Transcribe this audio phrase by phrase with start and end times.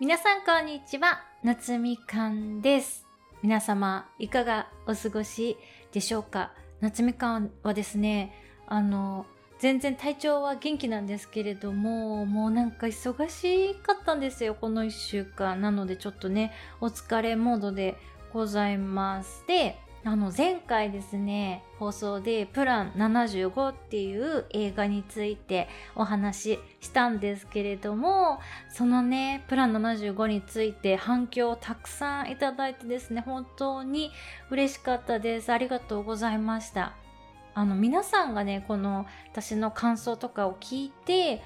[0.00, 3.06] 皆さんこんにちは、夏みかんです。
[3.42, 5.58] 皆様いかがお過ごし
[5.92, 6.52] でしょうか？
[6.80, 8.32] 夏みかんはですね、
[8.66, 9.26] あの、
[9.58, 15.60] 全然体調は元気なんですけれども、もうなんか忙しかったんですよ、この1週間。
[15.60, 17.98] なのでちょっとね、お疲れモードで
[18.32, 19.44] ございます。
[19.46, 28.40] で、あの前回ですね放送でプラン75っていう映画についてお話ししたんですけれども
[28.70, 34.10] そのねプラン75について反響をたくさんいただいてですね本当に
[34.50, 35.52] 嬉しかったです。
[35.52, 36.94] ありがとうございました。
[37.52, 41.42] あの皆さんがねこの私の感想とかを聞いて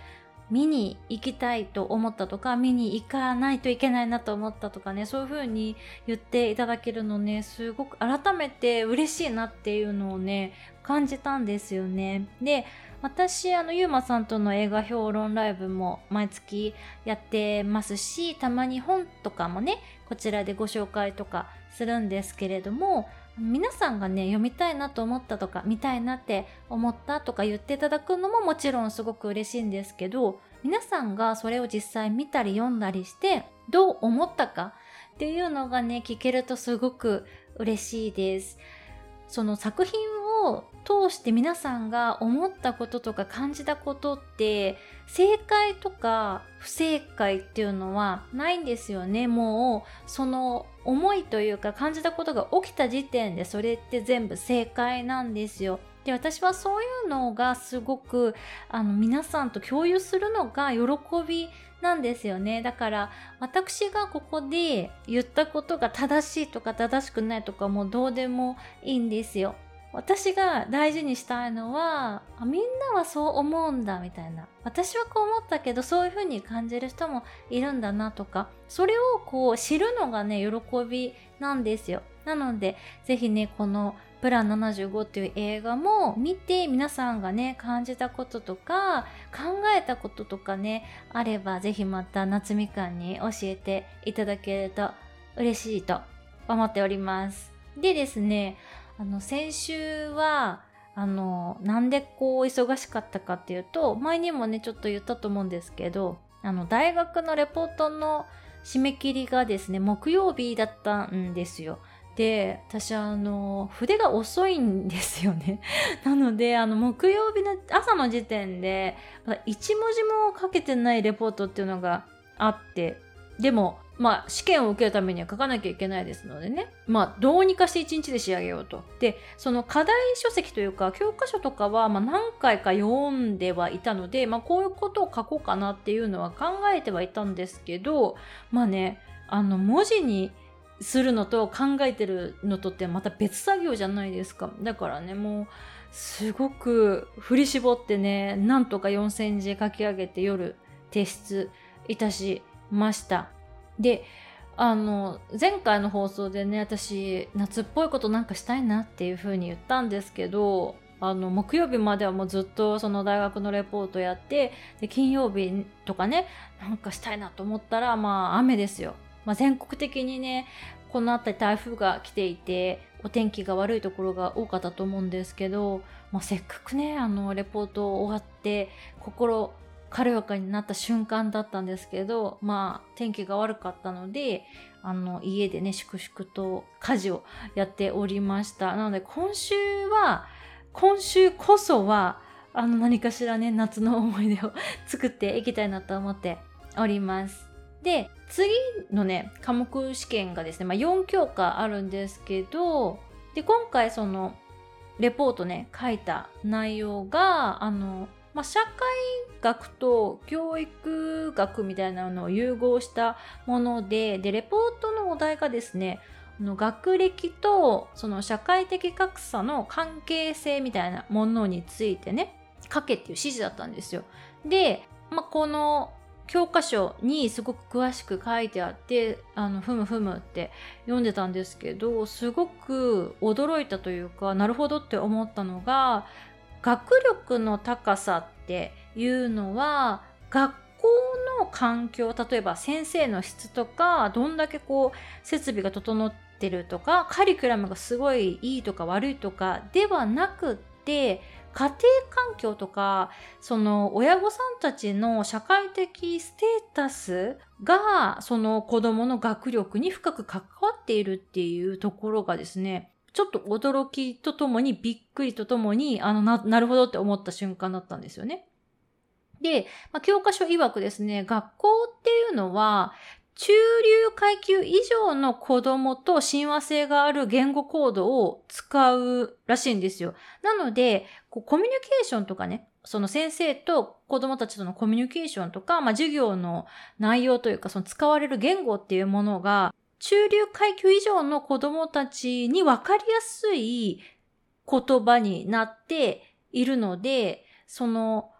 [0.50, 5.76] 見に行きたいと思ったとか見に行かないといけないなと思ったとかねそういう風に
[6.06, 12.26] 言っていただけるのねすごく改めて嬉しいなっていうのをね感じたんですよね。
[12.42, 12.66] で
[13.00, 23.06] 私あのゆうまさんとの映画評論ライブも毎月やってますしたまに本とかもねこちらでご紹介とかするんですけれども
[23.38, 34.74] 皆さんがね読みたいなと思ったとか見たいなって思ったとか言っていただくのももちろんすごく嬉しいんですけど皆さんがそれを実際見たり読んだりしてどう思ったか
[35.14, 38.58] っていうのがね聞けるとすごく嬉しいです。
[39.28, 39.98] その作品
[40.44, 49.26] を通して皆さんが思ったこととか感じたことって正解とか不正解っていうのはないんですよね。
[49.26, 55.80] もうその思いというか感じたことが起きた時点でそれって全部正解なんですよ。
[56.04, 58.34] で私はそういうのがすごく
[58.68, 60.78] あの皆さんと共有するのが喜
[61.26, 61.48] び
[61.80, 62.62] なんですよね。
[62.62, 69.54] だから私がここで言ったことが正しいとか正しくないとかもどうでもいいんですよ。
[69.94, 72.62] 私が大事にしたいのはあみん
[72.92, 74.48] なはそう思うんだみたいな。
[74.64, 82.02] 私はこう思ったけどそういう風に感じる人もいるんだなとかそれをこう知るのがね喜びなんですよ。
[82.24, 94.90] なのでぜひねこのプラン75っていう映画も見て皆さんがね感じたこととか考えたこととかねあればぜひまた夏みかんに教えていただけると
[95.36, 96.00] 嬉しいと
[96.48, 97.52] 思っております。
[97.76, 98.56] でですね
[98.98, 100.62] あの先週は
[100.94, 108.26] あのなんでこう忙しかったかっていうと前にもねちょっと言ったと思うんですけどあの大学のレポートの
[108.64, 111.78] 締め切りがですね木曜日だったんですよ。
[112.16, 115.60] で私はあの筆が遅いんですよね
[116.04, 118.96] なのであの木曜日の朝の時点で
[119.46, 122.04] 一文字も書けてないレポートっていうのが
[122.38, 123.00] あって
[123.40, 126.72] でもまあ試験を受けるためには書かなきゃいけないですのでね。
[126.86, 128.82] まあどうにかして1日で仕上げようと。
[128.98, 138.16] でその課題書籍というか教科書とかはま何回か読んではいたのでまあこういうことを書こうかなっていうのは考えてはいたんですけど
[138.50, 140.32] まあねあの文字に
[140.80, 144.50] するのと考えてるのとってまた別作業じゃないですか。
[144.60, 145.46] だからねもう
[145.92, 150.56] すごく振り絞ってねなんとか4000字書き上げて夜
[150.90, 151.50] 提出
[151.86, 153.28] いたしました。
[153.78, 154.04] で
[154.56, 166.26] あの前回の放送でね私夏っぽいことなんかしたいなっていう風に言ったんですけどあの木曜日まではもうずっとその大学のレポートやってで金曜日とかね
[166.60, 168.94] なんかしたいなと思ったらまあ雨ですよ。
[169.24, 170.46] まあ、全国的にね
[170.90, 178.70] この辺り台風が来ていてお天気が悪いところが多かったと思うんですけど、まあ、せっかくねあのレポート終わって
[179.00, 179.52] 心
[179.94, 184.42] 軽やかになった瞬間だったんですけどまあ天気が悪かったので
[184.82, 187.24] あの家でね粛々と家事を
[187.54, 188.74] やっておりました。
[188.74, 189.54] なので今週
[189.86, 190.26] は
[190.72, 192.20] 今週こそは
[192.52, 194.52] あの何かしらね夏の思い出を
[194.86, 196.38] 作っていきたいなと思って
[196.76, 197.48] おります。
[197.84, 198.50] で次
[198.90, 202.98] のね科目試験がですね、まあ、4教科あるんですけど
[203.36, 204.34] で今回その
[204.98, 208.70] レポートね書いた内容があの、まあ、社会
[209.40, 213.16] 学と教育学みたいなのを融合した
[213.46, 216.00] ものででレポートのお題がですね
[216.40, 222.36] の学歴とその社会的格差の関係性みたいなものについてね
[222.72, 224.02] 書けっていう指示だったんですよ。
[224.44, 225.92] で、まあ、この
[226.26, 230.50] 教科書にすごく詳しく書いてあってあのふむふむって
[230.86, 236.06] 読んでたんですけどすごく驚いたというかなるほどって思ったのが
[236.64, 240.88] 学力の高さっていうのは学校
[241.38, 251.20] の環境例えば先生の質とかどんだけこう設備が整ってるとかカリキュラムがすごいいいとか悪いとかではなくって
[251.52, 251.76] 家庭
[252.08, 253.10] 環境とか
[253.42, 268.46] その親御さんたちの社会的ステータスがその子供の学力に深く関わっているっていうところがですねちょっと驚きとともにびっくりとともにあのななるほどって思った瞬間だったんですよね。
[269.40, 272.92] で、まあ、教科書曰くですね、学校っていうのは、
[273.36, 280.14] 中流階級以上の子供と親和性がある言語コードを使うらしいんですよ。
[280.42, 286.66] なので、こうコミュニケーションとかね、その先生と子供たちとのコミュニケーションとか、まあ、授業の
[286.98, 289.74] 内容というか、その使われる言語っていうものが、
[290.04, 294.02] 中流階級以上の子供たちに分かりやすい
[294.70, 298.30] 言葉になっているので、その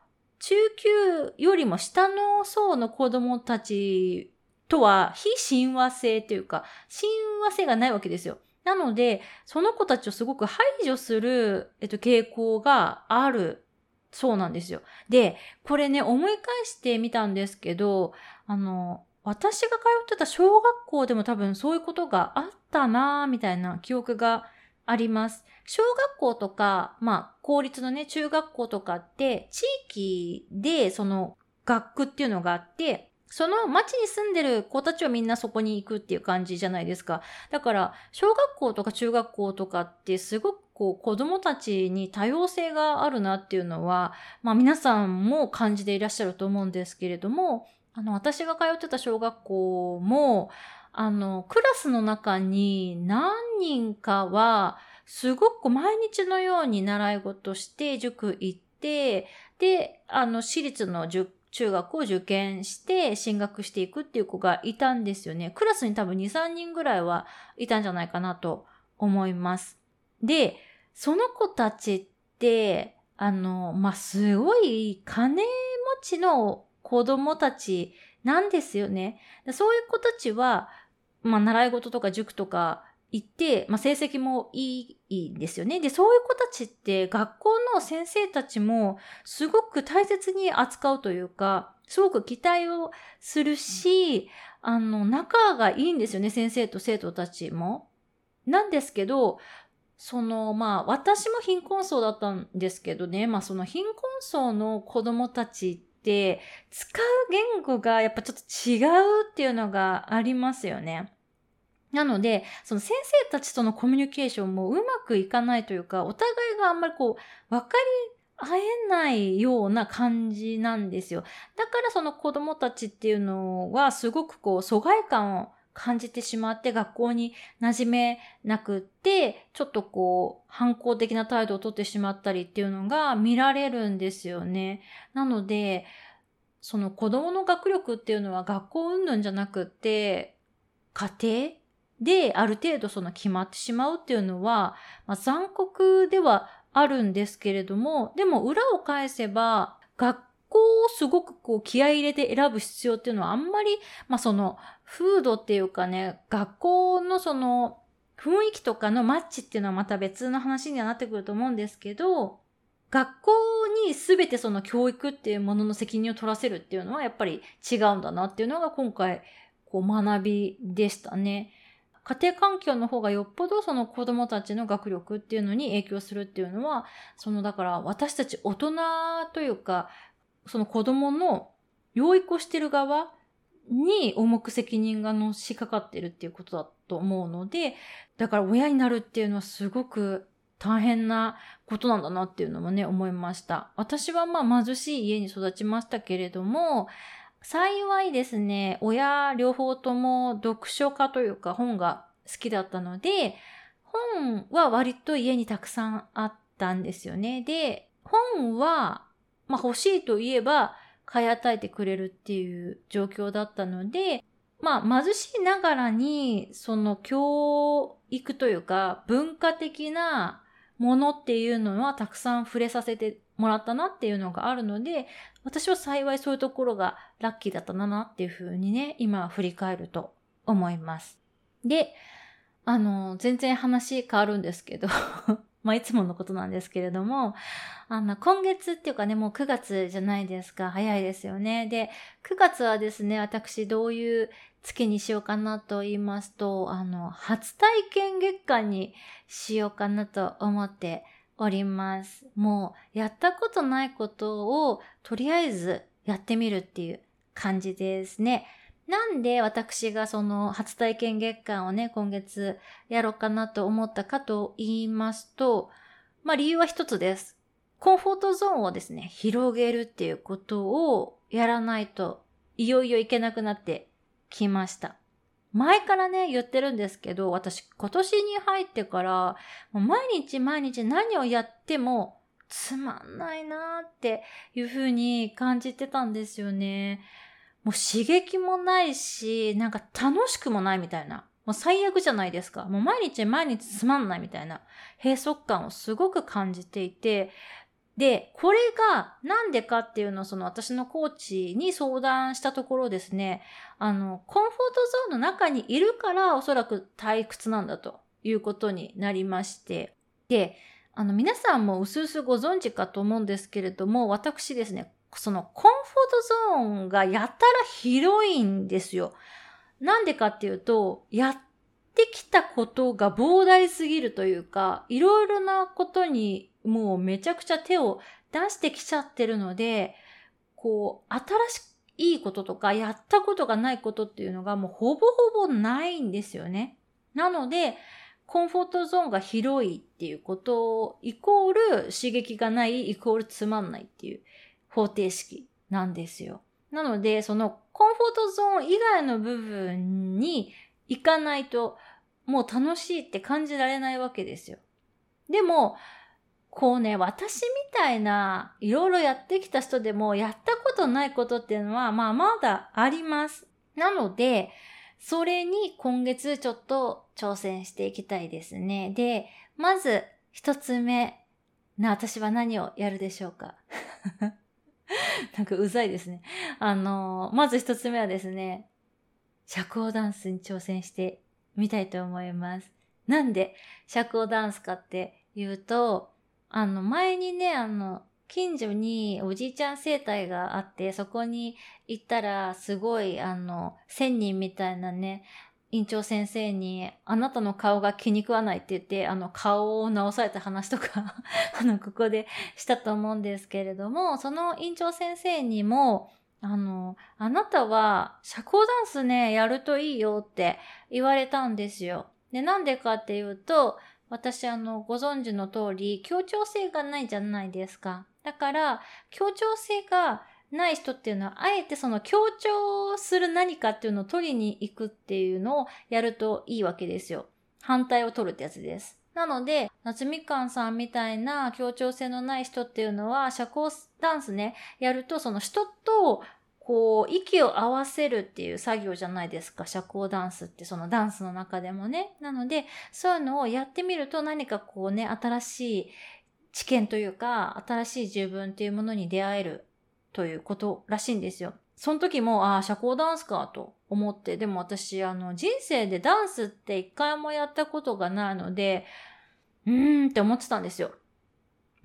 [0.40, 4.31] 中級よりも下の層の子供たち
[4.69, 7.08] とは非親和性というか、親
[7.43, 8.37] 和性がないわけですよ。
[8.64, 13.64] なので、その子たちをすごく排除する、えっと、傾向がある
[14.12, 14.82] そうなんですよ。
[15.08, 18.12] で、これね、思い返してみたんですけど、
[18.46, 24.44] あの、私が通ってた小学校でも多分そういうことがあったなぁ、みたいな記憶が
[24.86, 25.44] あります。
[25.66, 37.22] 小学校とか、まあ、公立のね、中学校とかって、地域でその学区っていうのがあって、その町に住んでる子たちはみんなそこに行くっていう感じじゃないですか。
[37.50, 44.12] だから、小学校とか中学校とかってすごくこう子供たちに多様性があるなっていうのは、
[44.42, 50.50] まあ皆さんも感じていらっしゃると思うんですけれども、あの、私が通ってた小学校も、
[50.93, 61.31] あの、クラスの中に何人かは、すごく毎日のように習い事して塾行って、で、あの、私立の中
[61.70, 65.52] 学を受験して進学していくっていう子がいたんですよね。
[65.55, 67.26] クラスに多分2、3人ぐらいは
[67.56, 68.67] いたんじゃないかなと
[68.99, 69.79] 思います。
[70.23, 70.56] で、
[70.94, 75.49] その子たちって、あの、まあ、すごい金持
[76.02, 79.19] ちの子供たちなんですよね。
[79.52, 80.69] そういう子たちは、
[81.22, 85.81] まあ、習い事とか塾とか行って、まあ、成績もいいんですよね。
[85.81, 94.28] で、そういう子たちって学校の先生たちもすごく大切に扱うというか、すごく期待をするし、
[94.60, 97.88] あの、仲がいいんですよね、先生と生徒たちも。
[98.46, 99.38] なんですけど、
[99.96, 105.94] その、まあ、私も貧困層だったんですけどね、まあ、その貧困層の子供たちって、
[106.70, 111.12] 使う言語がやっぱちょっと違うっていうのがありますよね。
[111.92, 112.92] なので、その先
[113.24, 117.14] 生たちとのコミュニケーションもうまくいかないというか、お互いがあんまりこう、
[117.50, 121.22] 分かり合えないような感じなんですよ。
[121.56, 134.82] だからその子供たちっていうのはすごくこう疎外感を感じてしまって学校に馴染めなくって、ちょっとこう反抗的な態度をとってしまったりっていうのが見られるんですよね。
[135.12, 135.84] なので、
[136.60, 140.36] その子供の学力っていうのは学校云々じゃなくって、
[140.94, 141.50] 家庭
[142.00, 144.76] である程度その決まってしまうっていうのは、
[145.06, 150.23] まあ、残酷ではあるんですけれども、でも裏を返せば、学
[150.54, 153.76] 校をすごくこう気合い入れて選ぶ必要っていうのはあんまり、
[154.08, 157.78] まあその風土っていうかね、学校のその
[158.16, 162.38] 雰囲気とかのマッチっていうのはまた別の話にはなってくると思うんですけど、
[162.90, 163.32] 学校
[163.86, 169.22] に全てその教育っていうものの責任を取らせるっていうのはやっぱり違うんだなっていうのが今回
[169.64, 171.50] こう学びでしたね。
[172.05, 176.84] 家庭環境の方がよっぽどその子供たちの学力っていうのに影響するっていうのは、
[177.17, 178.72] そのだから私たち大人
[179.32, 179.88] というか、
[180.46, 181.51] その子供の
[181.94, 183.10] 養育をしてる側
[183.70, 187.74] に重く責任がのしかかってるっていうことだと思うので、
[188.19, 191.36] だから親になるっていうのはすごく大変な
[191.67, 193.70] ことなんだなっていうのもね、思いました。
[193.77, 196.89] 私はまあ貧しい家に育ちましたけれども、
[197.43, 203.36] 幸いですね、親両方とも読書家というか本が好きだったので、
[203.82, 207.43] 本は割と家にたくさんあったんですよね。
[207.43, 209.03] で、本は、
[209.46, 210.74] まあ欲しいと言えば
[211.05, 214.24] 買い与えてくれるっていう状況だったので、
[214.60, 220.43] まあ貧しいながらに、その教育というか文化的な
[220.79, 225.06] ものっていうのはたくさん触れさせてもらったなっていうのがあるので、
[225.44, 230.15] 私は幸いそういうところがラッキーだったんだなっていうふうにね、今振り返ると
[230.46, 231.19] 思います。
[231.65, 231.94] で、
[232.65, 234.89] あの、全然話変わるんですけど
[235.64, 237.34] まあ、いつものことなんですけれども、
[237.88, 240.70] あの、今月っていうかね、もう9月じゃないですか。
[240.70, 241.66] 早いですよね。
[241.66, 241.90] で、
[242.22, 244.30] 9月はですね、私どういう
[244.62, 248.94] 月にしようかなと言いますと、あの、初体験月間に
[249.26, 251.04] しようかなと思って
[251.38, 252.26] おります。
[252.36, 257.00] もうやったことないことをとりあえずやってみるっていう
[257.32, 258.46] 感じですね。
[258.86, 265.70] なんで私がその初体験月間をね、今月やろうかなと思ったかと言いますと、
[266.22, 267.36] まあ理由は一つです。
[267.79, 272.24] コンフォートゾーンをですね、広げるっていうことをやらないと
[272.56, 273.88] いよいよいけなくなって
[274.31, 274.96] きました。
[275.53, 279.36] 前からね、言ってるんですけど、私今年に入ってから、
[279.72, 284.22] 毎日毎日何をやってもつまんないなーって
[284.55, 287.00] いう風に感じてたんですよね。
[287.64, 291.24] もう刺激もないし、なんか楽しくもないみたいな。
[291.44, 292.64] もう最悪じゃないですか。
[292.64, 294.62] もう毎日毎日つまんないみたいな
[295.02, 297.30] 閉塞感をすごく感じていて、
[297.96, 298.58] で、これ
[298.92, 303.42] がなんでかっていうのをその私のコーチに相談したところですね、
[303.78, 304.56] あの、コンフォート
[305.08, 309.94] ゾーンの中にいるからおそらく退屈なんだということになりまして、
[310.28, 310.56] で、
[310.94, 317.30] あの皆さんもうすうすご存知かと思うんですけれども、私ですね、そのコンフォートゾーンがやたら
[317.80, 319.14] 広いんですよ。
[319.80, 321.36] なんでかっていうと、やっ
[321.94, 328.00] てきたことが膨大すぎるというか、いろいろなことにもうめちゃくちゃ手を
[328.32, 329.94] 出してきちゃってるので、
[330.56, 331.22] こう、新
[332.06, 336.78] しいこととか、やったことがないことっていうのがもうほぼほぼないんですよね。
[337.14, 337.76] なので、
[338.26, 341.60] コンフォートゾーンが広いっていうことイコール
[341.92, 344.20] 刺激がないイコールつまんないっていう
[344.74, 346.43] 方程式なんですよ。
[346.70, 350.52] なので、そのコンフォートゾーン以外の部分に
[350.88, 351.78] 行かないと、
[352.26, 354.58] もう楽しいって感じられないわけですよ。
[355.31, 355.76] でも、
[356.50, 363.46] こうね、私みたいないろいろやってきた人でもやったことないことっていうのは、まあまだあります。
[363.76, 364.50] なので、
[364.98, 368.93] それに今月ちょっと挑戦していきたいですね。
[368.96, 369.26] で、
[369.56, 371.20] まず一つ目。
[371.76, 373.56] な、私は何をやるでしょうか？
[375.36, 376.22] なんかうざいですね。
[376.58, 378.69] あのー、まず一つ目はですね、
[379.46, 381.22] 社交ダンスに挑戦して
[381.56, 382.70] みたいと思います。
[383.06, 383.55] なんで
[383.86, 386.12] 社交ダンスかっていうと、
[386.48, 395.24] あの、前にね、あの、近所におじいちゃん生態があって、そこに行ったら、すごい、あの、千人みたいなね、
[395.74, 401.16] 院長先生に、あなたの顔が気に食わないって言って、あの、顔を直された話とか
[401.60, 412.06] あの、ここでしたと思うんですけれども、その院長先生にも、あの、あなたは社交ダンスね、やるといいよって言われたんですよ。
[412.31, 418.06] で、なんでかっていうと、私、あの、ご存知の通り、協調性がないじゃないですか。
[418.22, 420.22] だから、協調性が
[420.55, 427.27] ない人っていうのは、あえてその強調する何かっていうのを取りに行くっていうのをやるといいわけですよ。
[427.63, 428.99] 反対を取るってやつです。
[429.15, 433.70] なので、夏みかんさんみたいな協調性のない人っていうのは、社交
[434.01, 436.23] ダンスね、やるとその人と
[436.65, 439.67] こう、息を合わせるっていう作業じゃないですか。
[439.67, 442.15] 社交ダンスって、そのダンスの中でもね。
[442.20, 445.91] なので、そういうのをやってみると何かこうね、新しい
[446.53, 449.67] 知見というか、新しい自分っていうものに出会える
[450.14, 451.52] ということらしいんですよ。
[451.76, 458.86] その時も、ああ、社交ダンスかと思って、でも私、あの、人生でダンスって一回もやったことがないので、
[459.66, 460.92] うーんって思ってたんですよ。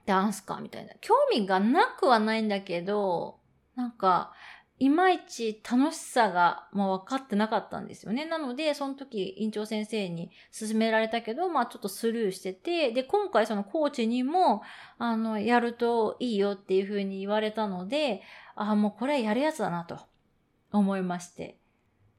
[0.05, 0.93] ダンスかみたいな。
[1.01, 3.39] 興味がなくはないんだけど、
[3.75, 4.31] なんか、
[4.79, 8.25] いまいち楽しさが、まあ、分かってなかったんですよね。
[8.25, 14.61] なので、その時、院長先生に勧められたけど、まあ、ちょっとスルーしてて、で、今回そのコーチにも、
[14.97, 18.21] あの、やるといいよっていうふうに言われたので、
[18.55, 19.99] ああ、もうこれはやるやつだなと
[20.71, 21.57] 思いまして。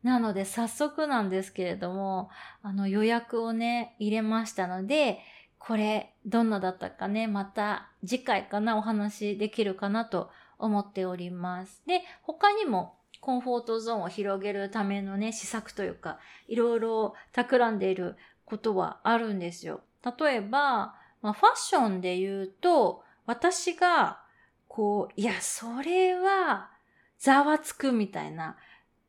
[0.03, 2.29] なので、早速なんですけれども、
[2.63, 5.21] あの、予約をね、入れましたので、
[5.59, 11.83] これ、どんなだったかね、また次回かな、お話できるかなと思っております。
[11.87, 19.81] で、他にもコンフォートゾーンを広げるためのね、施策というか、いろいろ企んでいることはあるんですよ。
[20.19, 24.23] 例えば、まあ、ファッションで言うと、私が、
[24.69, 26.71] こう、いや、それは、
[27.19, 28.57] ざわつくみたいな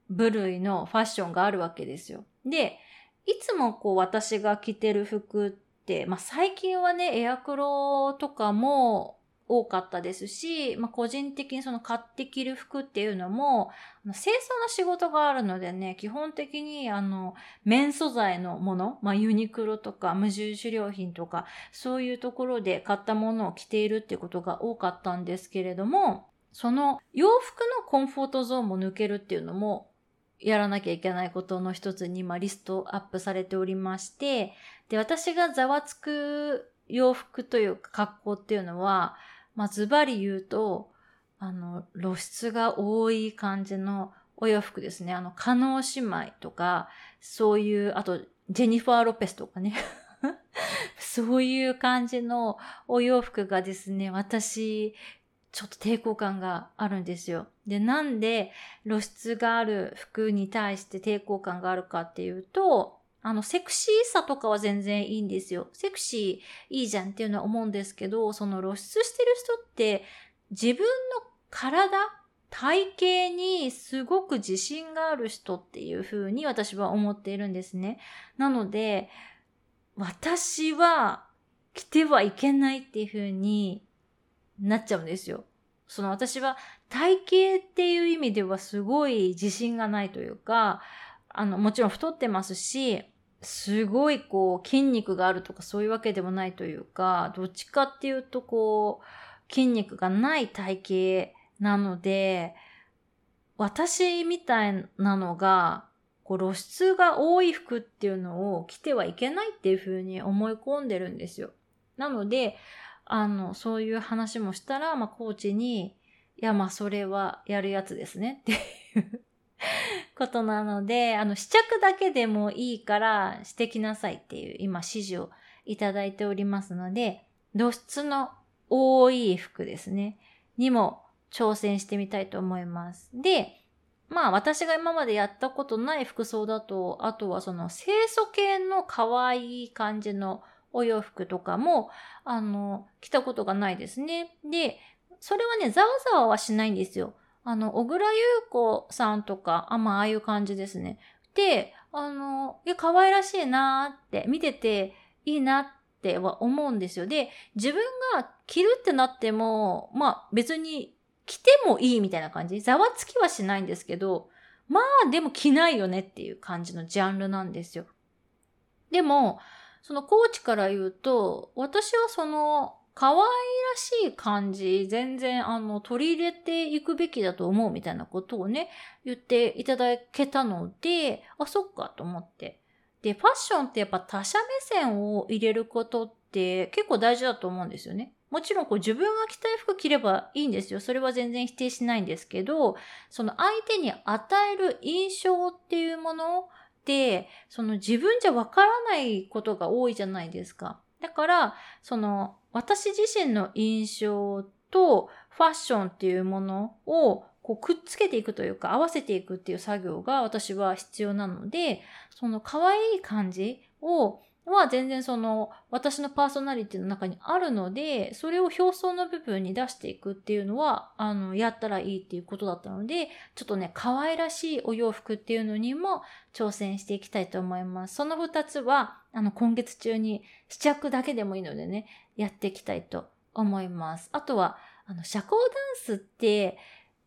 [0.10, 2.25] 部類のファッションがあるわけですよ。
[2.46, 2.77] で、
[3.25, 9.17] いつもこう私が着てる服って、まあ、最近はね、エアクロとかも
[9.53, 13.70] 多かったですし、まあ、個人的にその買って着る服っていうのも、
[14.05, 29.91] 清掃の仕事があるのでね、基本的にあの、綿素材のもの、まあ、ユニクロとか無印良品とか、そういうところで買ったものを着ているっていうことが多かったんですけれども、その洋服のコンフォートゾーンも抜けるっていうのも、
[30.39, 34.53] やらなきゃいけないことの一つに、ま、リストアップされておりまして、
[34.88, 39.15] で、私がざわつく洋服というか格好っていうのは、
[39.62, 40.89] まあズバリ言うと、
[41.38, 45.13] あの、露出が多い感じのお洋服ですね。
[45.13, 46.89] あの、加納姉妹とか、
[47.20, 48.18] そういう、あと、
[48.50, 49.75] ジェニファー・ロペスとかね。
[50.98, 54.96] そういう感じのお洋服がですね、私、
[55.51, 57.46] ちょっと抵抗感があるんですよ。
[57.68, 58.51] で、なんで
[58.84, 65.68] 露出がある服に対して抵抗感があるかっていうと、あの、セクシーさとかは全然いいんですよ。
[65.74, 70.04] セクシーいいじゃんっていうのは思うんですけど、その露出してる人って
[70.50, 70.88] 自分の
[71.50, 71.98] 体、
[72.50, 72.86] 体
[73.30, 78.00] 型にすごく自信がある人っていう風に私は思っているんですね。
[78.38, 79.10] なので、
[79.96, 81.25] 私は
[81.74, 83.84] 着てはいけないっていう風に
[84.60, 85.46] なっちゃうんですよ。
[85.88, 86.58] その私は
[86.90, 87.16] 体
[87.60, 90.82] 型っていう意味ではすごい自信がないというか、
[91.34, 93.04] あの、もちろん太ってますし、
[93.42, 102.56] すごいこう筋肉があるとかそういうわけでもないというか、どっちかっていうとこう筋肉がない体型なので、
[103.58, 105.86] 私みたいなのが、
[106.24, 111.52] こう露出が多い服っていうのを着てはいけないっていうふうに思い込んでるんですよ。
[111.98, 112.58] なので、
[113.06, 115.98] あの、そういう話もしたら、まあ、コーチに、
[116.38, 118.56] いや、まあ、それはやるやつですねってい
[119.02, 119.22] う
[120.18, 125.30] ことなので、あの、試着だけでもいいからしてきなさいっていう、今、指示を
[125.65, 127.25] いただいておりますので、
[127.56, 128.30] 露出の
[128.70, 130.20] 多い服ですね、
[130.58, 133.10] にも挑戦してみたいと思います。
[133.13, 133.58] で、
[134.10, 141.89] まあ私が今までやったことない服装だと、あとはその清楚系の可愛い感じのお洋服とかも、
[142.24, 144.38] あの、着たことがないですね。
[144.50, 144.80] で、
[145.20, 147.13] それはね、ざわざわはしないんですよ。
[147.44, 148.20] あの、小倉優
[148.52, 151.00] 子さんとか、あ、まあ、ああいう感じですね。
[151.34, 154.94] で、あの、いや、可愛らしいなーって、見てて
[155.26, 155.66] いいなっ
[156.02, 157.08] ては思うんですよ。
[157.08, 157.82] で、自分
[158.16, 160.96] が着るってなっても、まあ、別に
[161.26, 162.60] 着てもいいみたいな感じ？
[162.62, 164.30] ざわつきはしないんですけど、
[164.68, 167.86] まあ、でも着ないよねっていう感じのジャンルなんですよ。
[168.92, 169.40] でも、
[169.82, 173.24] そのコーチから言うと、私はその、可愛ら
[173.75, 178.70] しい感じ、全然あの、取り入れていくべきだと思うみたいなことをね、
[179.06, 182.60] 言っていただけたので、あ、そっかと思って。
[183.01, 188.14] で、ファッションってやっぱ他者目線を入れることって結構大事だと思うんですよね。
[188.30, 190.80] もちろんこう自分が着たい服着ればいいんですよ。
[190.80, 192.75] それは全然否定しないんですけど、
[193.10, 196.50] その相手に与える印象っていうもの、
[197.50, 200.80] その自分じゃわからないことが多いじゃないですか。
[201.01, 226.01] だから、その私自身の印象とファッションっていうものをこうくっつけていくというか合わせていくっていう作業が私は必要なので、その可愛い感じをは全然その私のパーソナリティの中にあるので、それを表層の部分に出していくっていうのは、あの、やったらいいっていうことだったので、ちょっとね、可愛らしいお洋服っていうのにも
[226.34, 227.96] 挑戦していきたいと思います。
[227.96, 234.10] その二つは、あの、今月中に試着だけでもいいのでね、やっていきたいと思います。
[234.12, 236.58] あとは、あの、社交ダンスって、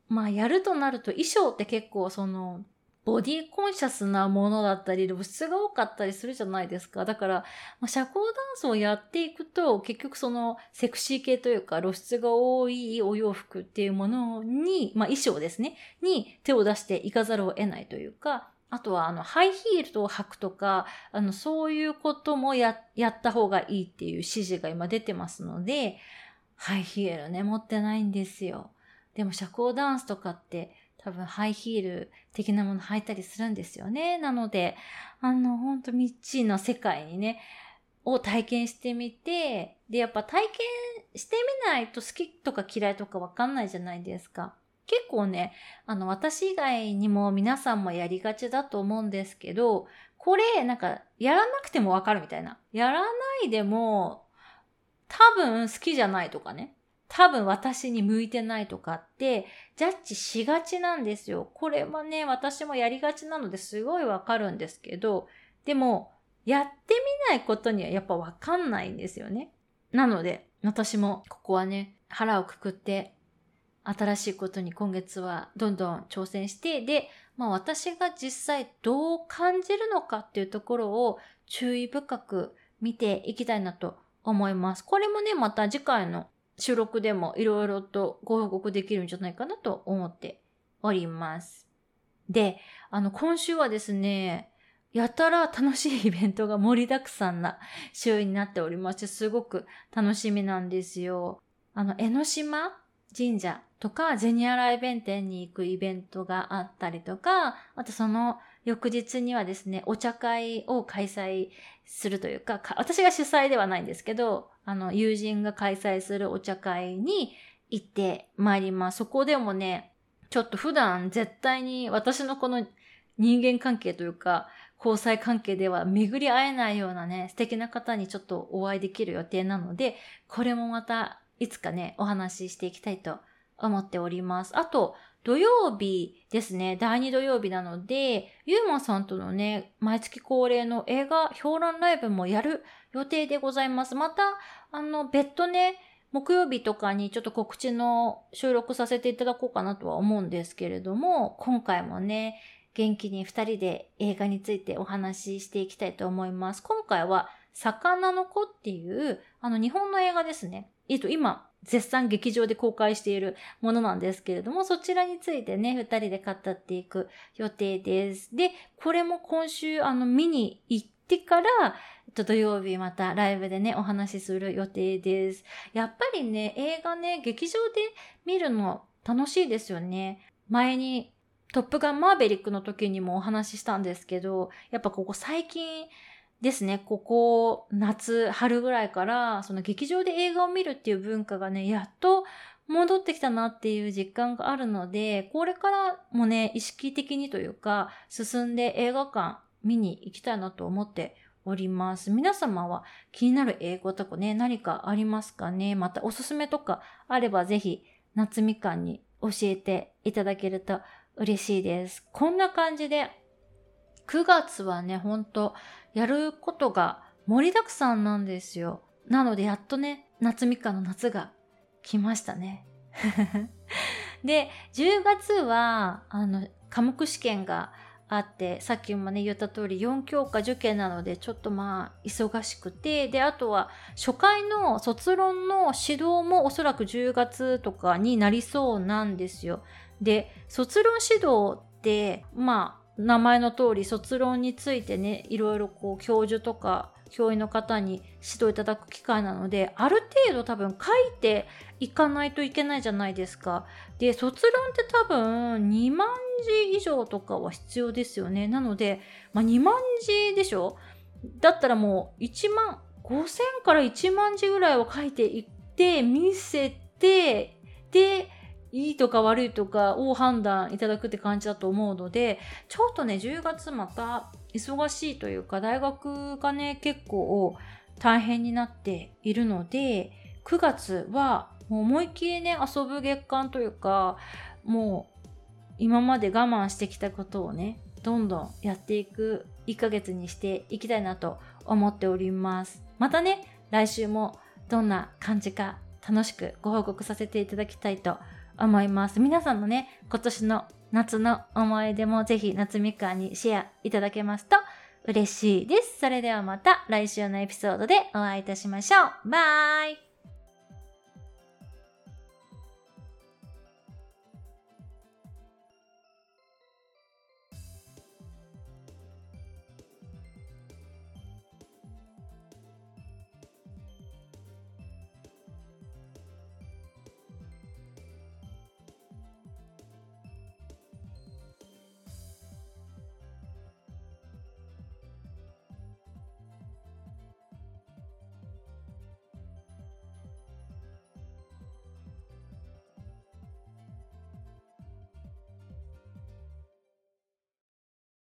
[0.08, 2.64] まあ、やるとなると衣装って結構その、
[3.04, 7.04] ボディコンシャスなものだったり、露出が多かったりするじゃないですか。
[7.04, 7.34] だから、
[7.80, 25.98] まあ、社交ダンスをやっていくと、結局そのセクシー系というか露出が多いお洋服っていうものに、まあ衣装ですね、に手を出していかざるを得ないというか、あとは、あの、ハイヒールを履くとか、あの、そういうこともや、やった方がいいっていう指示が今出てますので、
[26.56, 28.70] ハイヒールね、持ってないんですよ。
[29.14, 34.16] でも社交ダンスとかって、多分ハイヒール的なもの履いたりするんですよね。
[34.16, 34.74] なので、
[35.20, 37.40] あの、ほんとミッチーの世界にね、
[38.06, 40.52] を体験してみて、で、やっぱ体験
[41.14, 41.36] して
[41.66, 44.54] みないと好きとか嫌いとかわかんないじゃないですか。
[44.86, 45.52] 結構ね、
[45.86, 49.86] あの、私以外にも皆さんもやりがちだと思うんですけど、
[50.16, 52.58] これ、なんか、やらなくてもわかるみたいな。
[52.72, 53.08] やらな
[53.44, 54.24] いでも、
[55.08, 56.74] 多分好きじゃないとかね。
[57.08, 61.50] 多分私に向いてないとかってジャッジしがちなんですよ。
[61.54, 65.28] これはね、私もやりがちなのですごいわかるんですけど、
[65.64, 66.12] でも、
[66.44, 66.94] やって
[67.30, 69.50] みないことにはやっぱわかんないんですよね。
[69.92, 73.14] なので、私もここはね、腹をくくって、
[73.84, 84.84] 新しいことに今月はどんどん挑戦して、で、まあ私が実際どう感じるのかっていうところを注意深く見ていきたいなと思います。
[84.84, 90.40] これもね、また次回の収録でもいろいろとご報告できるんじゃないかなと思って
[90.82, 91.66] おります。
[92.28, 92.58] で、
[92.90, 94.50] あの、今週はですね、
[94.92, 97.58] やたら楽しいイベントが盛りだくさんな
[97.92, 101.42] 週になっておりまして、すごく楽しみなんですよ。
[101.74, 102.78] あの、江ノ島
[103.16, 111.48] 神社とか、ゼニアライ弁店に行くイベントがあったりとか、あとその翌日にはですね、お茶会を開催
[111.84, 117.34] するというか、か私が主催ではないんですけど、あの、友人が開催するお茶会に
[117.70, 118.98] 行ってまいります。
[118.98, 119.92] そこでもね、
[120.30, 122.66] ちょっと普段絶対に私のこの
[123.18, 124.48] 人間関係というか、
[124.78, 129.96] 交際関係では巡り会えないようなね、素敵な方にちょっとお会いできる予定なので、
[130.28, 133.18] これもまたいつかね、お話ししていきたいと
[133.58, 134.56] 思っております。
[134.56, 143.94] あと、土曜日ですね、第2土曜日なので、ゆうまさんとのね、毎月恒例の映画評論ライブもやる予定でございます。
[143.94, 144.22] また、
[144.70, 145.76] あの、別途ね、
[146.12, 152.38] 木曜日とかにちょっと告知の収録させていただこうかなとは思うんですけれども、今回もね、
[152.74, 156.62] 元気に二人で映画についてお話ししていきたいと思います。
[156.62, 160.70] 今回は、魚の子っていう、あの日本の映画ですね。
[160.88, 168.34] えっと、今、絶賛劇場で公開しているものなんですけれども、そちらについてね、二人で語っていく予定です。
[168.34, 171.48] で、これも今週、あの、見に行ってから、
[172.14, 175.44] と、土曜日またライブでね、お話しする予定です。
[175.72, 177.80] やっぱりね、映画ね、劇場で
[178.24, 180.20] 見るの楽しいですよね。
[180.48, 181.12] 前に、
[181.52, 185.86] トップガンマーベリックの時にもお話ししたんですけど、やっぱここ最近、
[186.44, 192.24] ですね、ここ、夏、春ぐらいから、その劇場で映画を見るっていう文化がね、やっと
[192.68, 202.10] 戻ってきたなっていう実感があるので、これからもね、意識的にというか、進んで映画館見に行きたいなと思っております。
[202.10, 205.74] 皆様は気になる英語とかね、何かありますかね？
[205.74, 210.80] またおすすめとかあればぜひ、夏みかんに教えていただけると
[211.16, 212.06] 嬉しいです。
[212.12, 213.10] こんな感じで、
[214.06, 215.54] 9月はね、ほんと、
[215.94, 218.82] やることが盛りだくさんなんですよ。
[219.08, 221.32] なのでやっとね、夏みかの夏が
[221.82, 222.66] 来ましたね。
[224.24, 227.72] で、10月は、あの、科目試験が
[228.08, 239.62] あって、さっきもね、言った通り4教科受験なので、ちょっとまあ、忙しくて、で、あとは、初回の卒論の指導もおそらく10月とかになりそうなんですよ。
[240.00, 251.46] で、卒論指導って、まあ、名前の通り卒論についてねいろいろこう教授とか教員の方に指導いただく機会なのである程度多分書いて
[251.78, 253.66] いかないといけないじゃないですか。
[253.98, 256.08] で卒論って多分2万
[256.72, 258.48] 字以上とかは必要ですよね。
[258.48, 259.00] なので、
[259.32, 260.76] まあ、2万字でしょ？
[261.40, 265.44] だったらもう1万5000から1万字ぐらいは書いていっ
[265.76, 267.60] て見せて
[267.92, 268.28] で
[268.74, 277.56] いいとか悪いとかを判断いただくって感じだと思うので、ちょっとね、10月また忙しいというか、大学がね、結構
[278.00, 280.10] 大変になっているので、
[280.44, 284.16] 9月はもう思いっきりね、遊ぶ月間というか、
[284.64, 292.82] もう今まで我慢してきたことをね、どんどんやっていく1ヶ月にしていきたいなと思っております。
[292.98, 299.20] またね、来週もどんな感じか楽しくご報告させていただきたいと思います思います。
[299.20, 304.56] 皆さんのね、今年の夏の思い出もぜひ夏みかんにシェアいただけますと
[305.06, 305.98] 嬉しいです。
[305.98, 309.28] それではまた来週のエピソードでお会いいたしましょう。
[309.28, 310.03] バイ